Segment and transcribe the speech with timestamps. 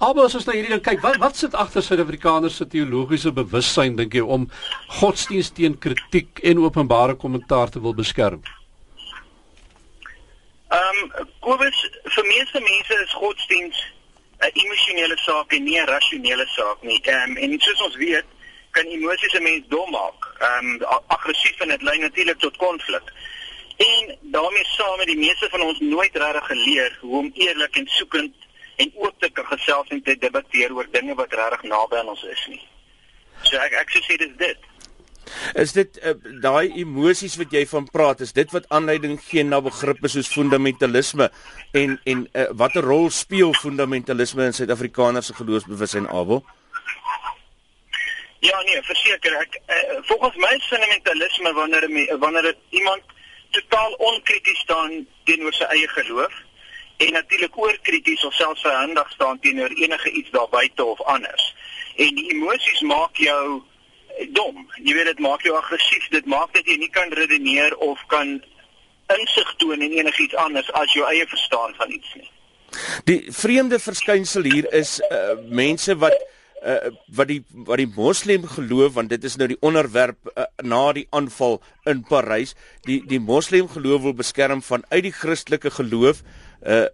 [0.00, 3.98] Aber as ons nou hierdie ding kyk, wat wat sit agter Suid-Afrikaners se teologiese bewussyn
[3.98, 4.46] dink jy om
[5.00, 8.40] godsdienst teen kritiek en openbare kommentaar te wil beskerm?
[10.72, 11.84] Ehm um, Kobus,
[12.16, 13.84] vir meeste mense is godsdienst
[14.40, 17.00] 'n emosionele saak en nie 'n rasionele saak nie.
[17.04, 18.28] Ehm um, en soos ons weet,
[18.70, 20.20] kan emosies 'n mens dom maak.
[20.40, 23.12] Ehm um, aggressief en dit lei natuurlik tot konflik.
[23.76, 27.86] En daarmee saam het die meeste van ons nooit regtig geleer hoe om eerlik en
[27.86, 28.39] soekend
[28.82, 32.44] en oop te gesels en te debatteer oor dinge wat regtig naby aan ons is
[32.52, 32.62] nie.
[33.42, 34.68] So ek ek sou sê dis dit.
[35.62, 39.60] Is dit uh, daai emosies wat jy van praat, is dit wat aanleiding gee na
[39.62, 41.30] begrippe soos fundamentalisme
[41.82, 46.42] en en uh, watter rol speel fundamentalisme in Suid-Afrikaners se geloofsbewussyn Abel?
[48.40, 51.88] Ja nee, verseker ek uh, volgens my fundamentalisme wanneer
[52.18, 53.16] wanneer iemand
[53.56, 56.34] totaal onkrities staan teenoor sy eie geloof
[57.00, 61.54] en natuurlik oorkrities of selfs verhandig staan teenoor enige iets daar buite of anders.
[61.96, 63.62] En die emosies maak jou
[64.36, 64.66] dom.
[64.84, 66.08] Jy weet dit maak jou aggressief.
[66.12, 68.40] Dit maak dat jy nie kan redeneer of kan
[69.16, 72.28] insig toon in enigiets anders as jou eie verstaan van iets nie.
[73.08, 76.14] Die vreemde verskynsel hier is uh, mense wat
[76.62, 80.82] uh, wat die wat die moslim geloof want dit is nou die onderwerp uh, na
[80.96, 81.58] die aanval
[81.90, 82.54] in Parys
[82.86, 86.22] die die moslim geloof wil beskerm van uit die Christelike geloof
[86.66, 86.86] uh,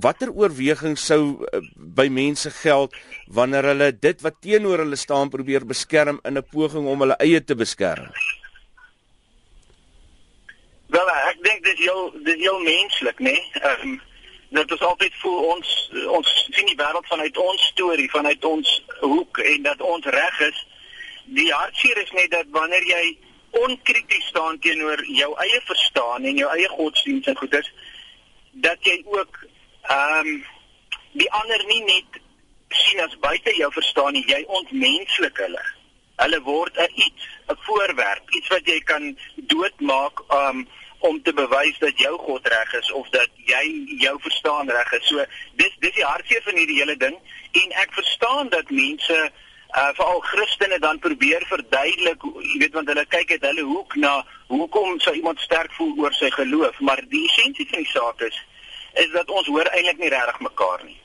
[0.00, 2.94] watter oorweging sou uh, by mense geld
[3.26, 7.40] wanneer hulle dit wat teenoor hulle staan probeer beskerm in 'n poging om hulle eie
[7.44, 8.10] te beskerm
[10.88, 13.62] Wel ek dink dit is heel dit is heel menslik nê nee?
[13.70, 14.00] um,
[14.48, 15.72] dat ons altyd voel ons
[16.16, 20.60] ons sien die wêreld vanuit ons storie, vanuit ons hoek en dat ons reg is.
[21.36, 23.18] Die hartseer is net dat wanneer jy
[23.60, 27.68] onkrities staan teenoor jou eie verstaan en jou eie godsdienst en goeders
[28.64, 29.42] dat jy ook
[29.88, 30.44] ehm um,
[31.12, 32.20] die ander nie net
[32.68, 35.64] sien as buite jou verstaan nie, jy ontmenslik hulle.
[36.18, 40.68] Hulle word 'n iets, 'n voorwerp, iets wat jy kan doodmaak um,
[40.98, 43.64] om te bewys dat jou God reg is of dat jy
[43.98, 45.06] jou verstaan reg is.
[45.06, 47.18] So dis dis die hartseer van hierdie hele ding
[47.52, 49.30] en ek verstaan dat mense
[49.76, 54.24] uh veral Christene dan probeer verduidelik, jy weet want hulle kyk uit hulle hoek na
[54.48, 58.38] hoekom sou iemand sterk voel oor sy geloof, maar die essensie van die saak is
[59.02, 60.96] is dat ons hoor eintlik nie regtig mekaar nie.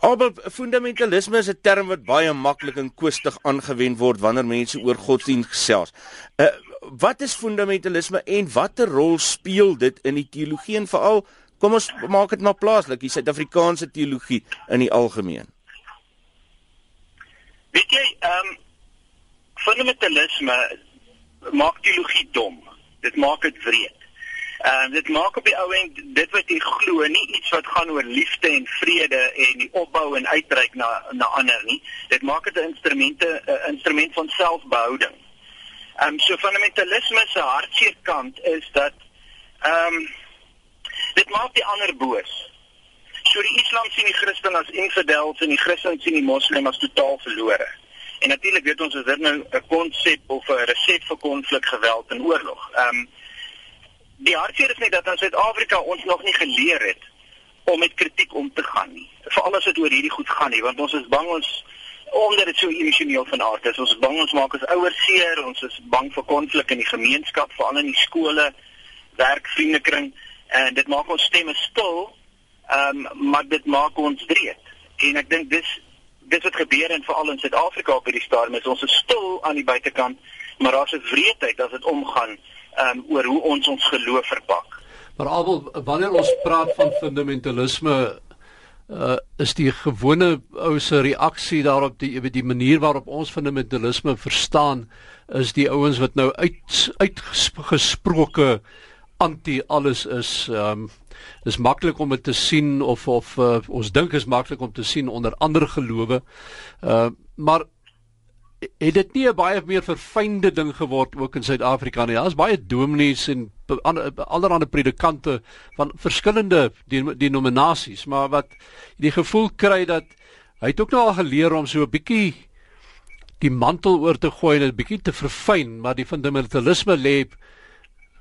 [0.00, 4.94] Aber fundamentalisme is 'n term wat baie maklik en koestig aangewend word wanneer mense oor
[4.94, 5.92] godsdienst gesels.
[6.36, 6.52] Uh
[6.82, 11.26] wat is fundamentalisme en watter rol speel dit in die teologie en veral
[11.58, 15.46] kom ons maak dit maar plaaslik, die Suid-Afrikaanse teologie in die algemeen?
[17.70, 18.56] Weet jy, ehm um,
[19.54, 20.56] fundamentalisme
[21.50, 22.58] maak teologie dom.
[23.00, 24.01] Dit maak dit wreed.
[24.62, 27.66] Ehm uh, dit maak op die ou end dit wat jy glo nie iets wat
[27.66, 31.82] gaan oor liefde en vrede en die opbou en uitreik na na ander nie.
[32.08, 35.16] Dit maak dit 'n instrumente 'n instrument van selfbehouding.
[35.96, 38.92] Ehm um, so fundamentalisme se hartseer kant is dat
[39.60, 40.08] ehm um,
[41.14, 42.50] dit maak die ander boos.
[43.22, 46.78] So die Islam sien die Christen as infidels en die Christen sien die Moslem as
[46.78, 47.68] totaal verlore.
[48.18, 52.10] En natuurlik weet ons as dit nou 'n konsep of 'n resep vir konflik, geweld
[52.10, 52.70] en oorlog.
[52.72, 53.08] Ehm um,
[54.26, 57.10] die hartseer is net dat in Suid-Afrika ons nog nie geleer het
[57.64, 59.08] om met kritiek om te gaan nie.
[59.22, 61.50] Veral as dit oor hierdie goed gaan nie, want ons is bang ons
[62.12, 63.78] omdat dit so emosioneel van aard is.
[63.78, 66.90] Ons is bang ons maak ons ouers seer, ons is bang vir konflik in die
[66.90, 68.50] gemeenskap, veral in die skole,
[69.16, 70.10] werk, vriendekring
[70.52, 72.04] en dit maak ons stemme stil.
[72.68, 74.70] Ehm um, maar dit maak ons breed.
[75.08, 75.78] En ek dink dis
[76.32, 79.58] dis wat gebeur en veral in Suid-Afrika op hierdie stadium is ons is stil aan
[79.58, 80.20] die buitekant,
[80.58, 82.38] maar daar's 'n wreedheid as dit omgaan
[82.80, 84.78] um, oor hoe ons ons geloof verpak.
[85.16, 87.96] Maar alwel wanneer ons praat van fundamentalisme
[88.92, 94.88] uh is die gewone ou se reaksie daarop die die manier waarop ons fundamentalisme verstaan
[95.28, 98.60] is die ouens wat nou uit uitgesproke
[99.16, 100.90] anti alles is um
[101.44, 104.84] dis maklik om dit te sien of of uh, ons dink is maklik om te
[104.84, 106.22] sien onder ander gelowe
[106.82, 107.64] uh maar
[108.62, 112.14] het dit nie 'n baie meer verfynde ding geword ook in Suid-Afrika nie.
[112.14, 113.50] Daar's baie dominees en
[114.26, 115.42] allerlei predikante
[115.76, 116.72] van verskillende
[117.16, 118.46] denominasies, maar wat
[118.96, 120.04] die gevoel kry dat
[120.60, 122.34] hy het ook nou al geleer om so 'n bietjie
[123.38, 127.26] die mantel oor te gooi en 'n bietjie te verfyn, maar die fundamentalisme lê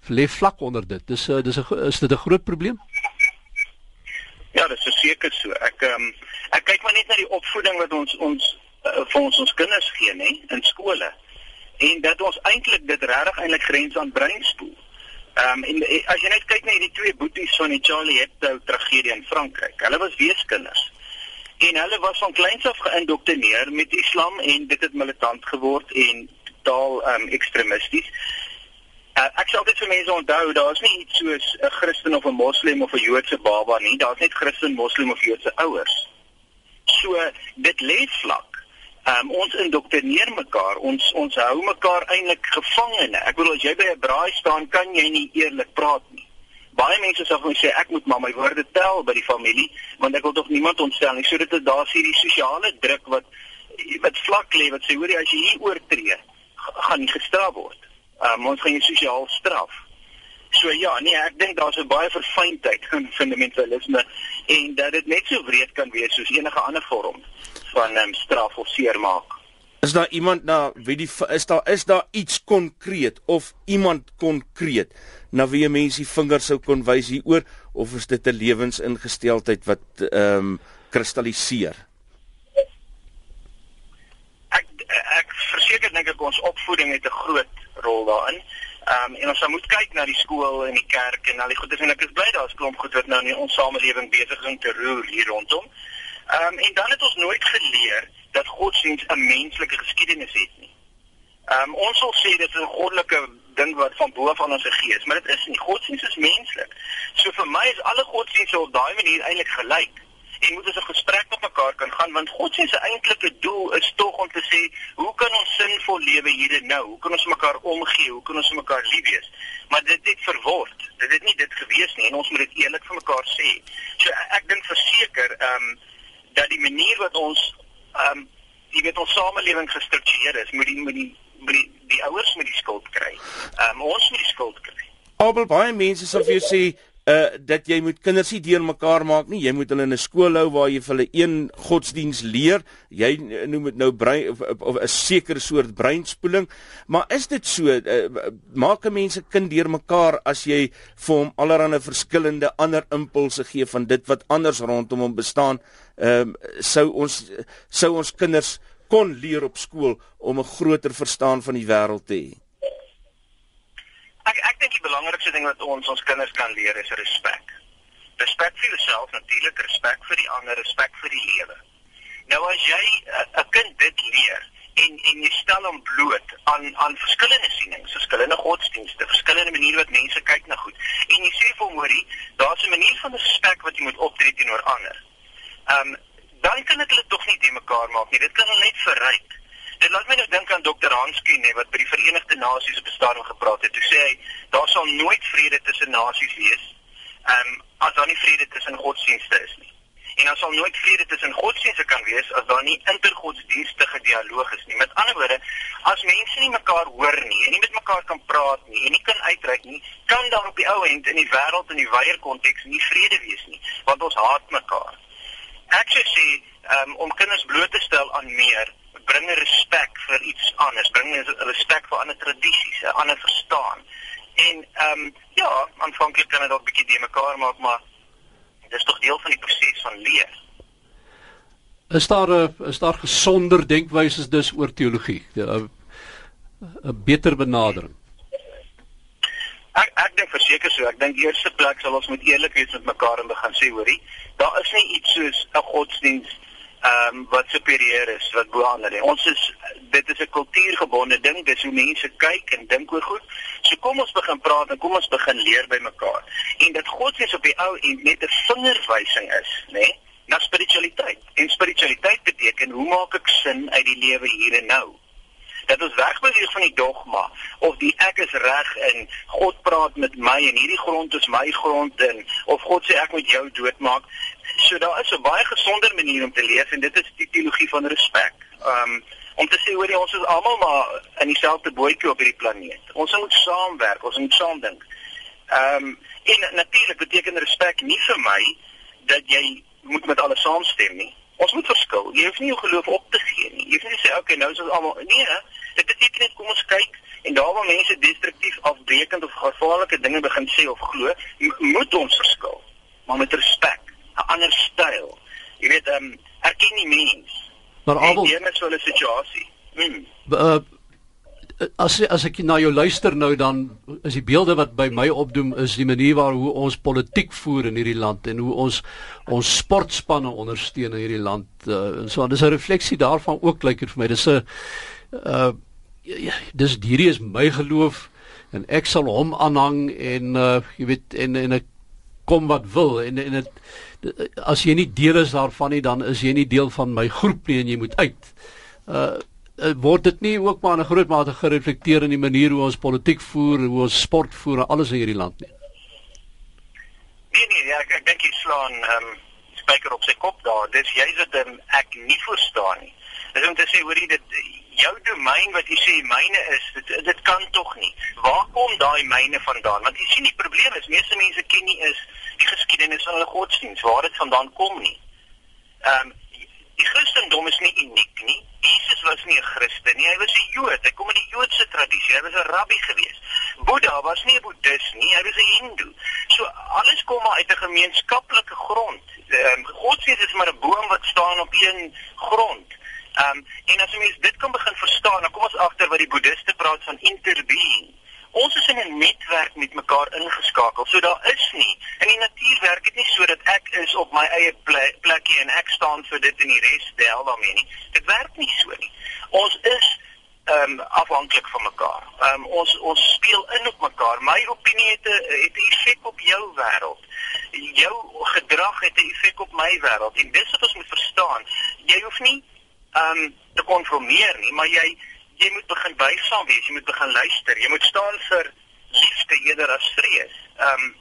[0.09, 1.07] lê vlak onder dit.
[1.07, 2.79] Dis uh, dis 'n is dit 'n groot probleem?
[4.51, 5.51] Ja, dit is verseker so.
[5.51, 6.13] Ek ehm um,
[6.51, 9.91] ek kyk maar net na die opvoeding wat ons ons uh, vir ons ons kinders
[9.97, 11.11] gee nê in skole
[11.77, 14.77] en dat ons eintlik dit regtig eintlik grens aan breinspoel.
[15.33, 18.19] Ehm um, en eh, as jy net kyk na hierdie twee boeties van die Charlie
[18.19, 19.79] Hebdo tragedie in Frankryk.
[19.81, 20.91] Hulle was weeskinders.
[21.67, 26.29] en hulle was van kleins af geïndoktrineer met Islam en dit het militant geword en
[26.43, 28.07] totaal um, ekstremisties.
[29.19, 32.25] Uh, ek sê altyd vir mense onthou, daar is nie iets soos 'n Christen of
[32.25, 35.95] 'n Moslem of 'n Joodse baba nie, daar's net Christen, Moslem of Joodse ouers.
[36.85, 38.50] So dit lê vlak.
[39.01, 43.17] Um, ons indoktrineer mekaar, ons ons hou mekaar eintlik gevangene.
[43.25, 46.27] Ek bedoel as jy by 'n braai staan, kan jy nie eerlik praat nie.
[46.77, 50.15] Baie mense vir my sê ek moet maar my woorde tel by die familie, want
[50.15, 51.23] ek wil tog niemand ontstel nie.
[51.23, 53.25] So dit is daar sien die sosiale druk wat
[54.01, 56.17] wat vlak lê wat sê hoor jy as jy hier oortree,
[56.55, 57.81] gaan gestraf word.
[58.21, 59.71] Um, ons gaan jou sosiaal straf.
[60.51, 64.05] So ja, nee, ek dink daar's 'n baie verfynheid in fundamentalisme
[64.45, 67.23] en dat dit net so wreed kan wees soos enige ander vorm
[67.73, 69.39] van um, straf of seermaak.
[69.81, 74.93] Is daar iemand na wie die is daar is daar iets konkreet of iemand konkreet
[75.31, 77.41] na wie mense die vinger sou kon wys hieroor
[77.73, 80.59] of is dit 'n lewensingesteldheid wat ehm um,
[80.89, 81.75] kristalliseer?
[84.49, 84.67] Ek
[85.17, 88.41] ek verseker dink ek ons opvoeding het 'n groot rol daarin.
[88.85, 91.57] Ehm um, en ons moet kyk na die skool en die kerk en al die
[91.57, 91.93] goeie dinge.
[91.93, 94.73] Ek is bly daar's klomp goed wat nou in ons samelewing besig is om te
[94.77, 95.65] roer hier rondom.
[96.27, 100.75] Ehm um, en dan het ons nooit geleer dat godsdienst 'n menslike geskiedenis het nie.
[101.45, 104.51] Ehm um, ons sal sê dit is 'n goddelike ding wat van bo af aan
[104.51, 105.57] ons gegee is, maar dit is nie.
[105.57, 106.75] Godsdienst is menslik.
[107.13, 110.01] So vir my is alle godsdienste op daai manier eintlik gelyk
[110.41, 113.93] en moet ons 'n gesprek met mekaar kan gaan want God se eintlike doel is
[113.95, 114.61] tog om te sê
[114.95, 116.85] hoe kan ons sinvol lewe hier en nou?
[116.85, 118.11] Hoe kan ons mekaar omgee?
[118.11, 119.19] Hoe kan ons mekaar lief hê?
[119.69, 120.89] Maar dit het verword.
[120.97, 123.61] Dit het nie dit gewees nie en ons moet dit eerlik vir mekaar sê.
[123.97, 125.79] So ek dink verseker ehm um,
[126.33, 127.41] dat die manier wat ons
[127.93, 128.29] ehm um,
[128.71, 131.09] jy weet ons samelewing gestruktureer is, moet die moet die
[131.41, 133.11] moet die, die ouers met die skuld kry.
[133.11, 134.87] Ehm um, ons moet die skuld kry.
[135.21, 136.61] Albel baie mense sal vir jou sê
[137.09, 139.41] uh dat jy moet kinders nie deurmekaar maak nie.
[139.41, 142.61] Jy moet hulle in 'n skool hou waar jy vir hulle een godsdiens leer.
[142.89, 143.17] Jy
[143.47, 146.47] noem dit nou brein of 'n sekere soort breinspoeling.
[146.87, 151.33] Maar is dit so uh, maak 'n mens se kind deurmekaar as jy vir hom
[151.37, 155.59] allerlei verskillende ander impulse gee van dit wat anders rondom hom bestaan?
[155.97, 157.31] Ehm um, sou ons
[157.69, 162.13] sou ons kinders kon leer op skool om 'n groter verstaan van die wêreld te
[162.13, 162.50] hê.
[164.29, 167.53] Ek ek dink die belangrikste ding wat ons ons kinders kan leer is respek.
[168.21, 171.57] Respek vir jouself, natuurlik respek vir die ander, respek vir die lewe.
[172.33, 172.83] Nou as jy
[173.41, 174.49] 'n kind dit leer
[174.83, 179.97] en en jy stel hom bloot aan aan verskillende sienings, verskillende godsdienste, verskillende maniere wat
[179.97, 180.75] mense kyk na goed
[181.07, 182.07] en jy sê vir hom hoorie,
[182.37, 185.03] daar's 'n manier van respek wat jy moet optree teenoor ander.
[185.67, 185.97] Ehm um,
[186.41, 188.19] dan kan dit hulle tog nie te mekaar maak nie.
[188.19, 189.40] Dit kan hulle net verryk.
[189.81, 190.93] Dit laat my nou dink aan Dr.
[190.93, 193.77] Hansky nê wat by die Verenigde Nasies op bestaan gepraat het.
[193.79, 194.11] Hy sê hy
[194.53, 196.65] daar sal nooit vrede tussen nasies wees
[197.33, 197.55] ehm um,
[197.85, 199.71] as daar nie vrede tussen godsdienste is nie.
[200.19, 204.65] En daar sal nooit vrede tussen godsdienste kan wees as daar nie intergodsdienstige dialoog is
[204.65, 204.77] nie.
[204.83, 205.39] Met ander woorde,
[205.93, 209.01] as mense nie mekaar hoor nie en nie met mekaar kan praat nie en nie
[209.07, 212.19] kan uitreik nie, kan daar op die ou end in die wêreld in die wyeer
[212.27, 215.01] konteks nie vrede wees nie, want ons haat mekaar.
[215.81, 216.27] Ek sê
[216.77, 218.73] um, om kinders bloot te stel aan meer
[219.11, 221.13] bring respek vir iets anders, bring
[221.51, 223.79] respek vir ander tradisies, 'n ander verstaan.
[224.47, 227.81] En ehm um, ja, aanvanklik kan dit dalk bietjie de mekaar maak, maar
[228.69, 230.31] dit is tog deel van die proses van leer.
[231.99, 235.25] Is daar 'n is daar gesonder denkwyses dus oor teologie?
[235.35, 235.69] 'n
[236.83, 237.95] 'n beter benadering.
[239.71, 240.85] Ek ek dink verseker so.
[240.85, 244.01] Ek dink eerste plek sal ons moet eerlik wees met mekaar en begin sê hoorie,
[244.37, 246.37] daar is nie iets soos 'n godsdienst
[246.81, 249.01] ehm um, wat superieur is wat bo ander is.
[249.01, 249.53] Ons is
[249.95, 253.21] dit is 'n kultuurgebonde ding, dis hoe mense kyk en dink oor goed.
[253.61, 256.23] So kom ons begin praat en kom ons begin leer by mekaar.
[256.57, 259.79] En dat God sê op die ou en net 'n vingerwysing is, nê?
[259.79, 259.99] Nee,
[260.31, 261.19] na spiritualiteit.
[261.33, 264.87] En spiritualiteit beteken hoe maak ek sin uit die lewe hier en nou?
[265.65, 270.15] Dat ons wegbeweeg van die dogma of die ek is reg en God praat met
[270.15, 274.07] my en hierdie grond is my grond en of God sê ek moet jou doodmaak
[274.61, 277.69] So daar is 'n baie gesonder manier om te leef en dit is die teologie
[277.69, 278.33] van respek.
[278.65, 279.03] Um
[279.35, 282.81] om te sê hoor jy ons is almal maar in dieselfde bootjie op hierdie planeet.
[282.93, 284.85] Ons moet saamwerk, ons moet saam dink.
[285.59, 288.57] Um en natuurlik beteken respek nie vir my
[288.99, 291.15] dat jy moet met alles saamstem nie.
[291.35, 292.13] Ons moet verskil.
[292.13, 293.65] Jy hoef nie jou geloof op te gee nie.
[293.65, 295.27] Jy hoef nie te sê okay, nou is ons almal nee,
[295.75, 300.19] dit beteken net kom ons kyk en daar waar mense destruktief afbreekend of gevaarlike dinge
[300.19, 301.13] begin sê of glo,
[301.57, 302.61] moet ons verskil,
[303.05, 303.90] maar met respek.
[304.15, 305.17] 'n ander styl.
[305.59, 307.51] Jy weet, ehm um, erken nie mens.
[307.85, 309.47] Maar almal hier is so 'n situasie.
[309.73, 310.05] Hmm.
[310.31, 310.59] Uh,
[311.77, 313.61] as as ek na jou luister nou dan
[314.03, 317.69] is die beelde wat by my opdoem is die manier waar hoe ons politiek voer
[317.69, 318.81] in hierdie land en hoe ons
[319.27, 323.79] ons sportspanne ondersteun in hierdie land uh, en so dis 'n refleksie daarvan ook lyk
[323.79, 324.41] dit vir my dis 'n
[325.11, 325.51] uh
[326.01, 328.09] ja, dis hierdie is my geloof
[328.51, 331.65] en ek sal hom aanhang en uh jy weet en en ek
[332.31, 336.23] kom wat wil en en dit as jy nie deel is daarvan nie dan is
[336.25, 338.31] jy nie deel van my groep nie en jy moet uit
[338.87, 339.19] uh
[339.61, 342.77] uh, word dit nie ook maar 'n groot mate gereflekteer in die manier hoe ons
[342.77, 345.53] politiek voer, hoe ons sport voer en alles in hierdie land nie?
[347.31, 349.19] Nee nee, ja, ek ek dink jy slaan ehm um,
[349.55, 350.67] spyker op sy kop daar.
[350.71, 352.93] Dis juist wat um, ek nie verstaan nie.
[353.33, 354.21] Dis om te sê hoorie dit
[354.81, 357.93] jou domein wat jy sê myne is, dit dit kan tog nie.
[358.15, 359.83] Waar kom daai myne vandaan?
[359.83, 361.99] Want jy sien die probleem is meeste mense ken nie is
[362.41, 364.97] die geskiedenis van hulle godsdiens, waar dit vandaan kom nie.
[365.81, 366.19] Ehm um,
[366.81, 368.39] die Christendom is nie uniek nie.
[368.59, 370.79] Jesus was nie 'n Christen nie, hy was 'n Jood.
[370.87, 372.15] Hy kom uit die Joodse tradisie.
[372.15, 373.19] Hy was 'n rabbi gewees.
[373.67, 375.93] Boeddha was nie 'n Boeddhis nie, hy was 'n Hindu.
[376.27, 376.43] So
[376.79, 379.03] alles kom maar uit 'n gemeenskaplike grond.
[379.27, 382.67] Ehm um, Godsdienst is maar 'n boom wat staan op een grond.
[383.13, 385.97] Ehm um, en as jy mens dit kan begin verstaan, dan kom ons agter wat
[385.97, 388.00] die Boeddhiste praat van interbeing.
[388.31, 390.85] Ons is in 'n netwerk met mekaar ingeskakel.
[390.85, 394.11] So daar is nie in die natuur werk dit nie so dat ek is op
[394.11, 394.53] my eie
[395.01, 397.67] plekkie en ek staan vir dit en die res deel daarmee nie.
[397.91, 398.91] Dit werk nie so nie.
[399.29, 399.99] Ons is
[400.45, 402.03] ehm um, afhanklik van mekaar.
[402.19, 404.23] Ehm um, ons ons speel in op mekaar.
[404.23, 407.03] My opinie het 'n het 'n effek op jou wêreld.
[407.73, 410.15] Jou gedrag het 'n effek op my wêreld.
[410.15, 411.45] En dis wat ons moet verstaan.
[411.85, 412.43] Jy hoef nie
[412.91, 414.97] ehm um, te konformeer nie, maar jy
[415.37, 418.51] jy moet begin buigsaam wees, jy moet begin luister, jy moet staan vir
[418.91, 420.35] liefde eerder as vrees.
[420.57, 420.95] Ehm um,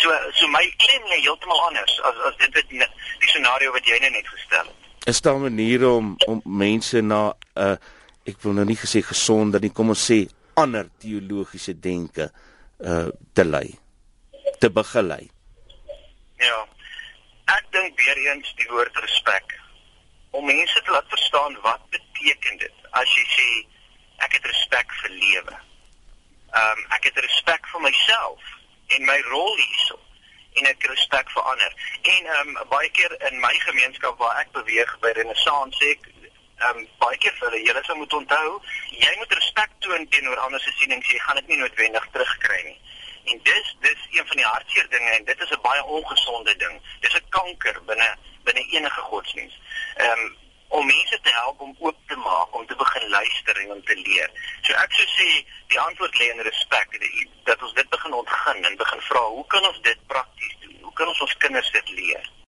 [0.00, 3.98] so so my klem lê heeltemal anders as as dit het die scenario wat jy
[4.02, 4.90] nou net gestel het.
[5.06, 7.76] Is daar maniere om om mense na 'n uh, eh,
[8.26, 12.30] ek wil nou nie gesê gesonder nie, kom ons sê ander teologiese denke
[12.78, 13.78] uh te lei,
[14.58, 15.30] te begelei?
[16.38, 16.66] Ja.
[17.46, 19.54] Ek dink weer eens die woord respek
[20.30, 23.48] om mense te laat verstaan wat beteken dit as jy sê
[24.24, 25.56] ek het respek vir lewe.
[26.56, 28.52] Ehm um, ek het respek vir myself
[28.96, 29.98] en my rol hierso
[30.56, 31.72] en ek respek vir ander.
[32.02, 36.08] En ehm um, baie keer in my gemeenskap waar ek beweeg by Renaissance sê ek
[36.12, 38.52] ehm um, baie keer vir hulle julle sou moet onthou,
[39.04, 42.78] jy moet respek toon teenoor ander se sienings, jy gaan dit nie noodwendig terugkry nie.
[43.32, 46.80] En dis dis een van die hartseer dinge en dit is 'n baie ongesonde ding.
[47.00, 48.10] Dis 'n kanker binne
[48.48, 49.58] binne enige godsdienst.
[49.96, 50.36] Ehm um,
[50.68, 53.96] om mense te help om oop te maak, om te begin luister en om te
[54.06, 54.30] leer.
[54.62, 55.28] So ek sou sê
[55.72, 56.96] die antwoord lê in respek
[57.48, 60.78] dat ons dit begin ontgin en begin vra hoe kan ons dit prakties doen?
[60.82, 62.32] Hoe kan ons ons kinders dit leer?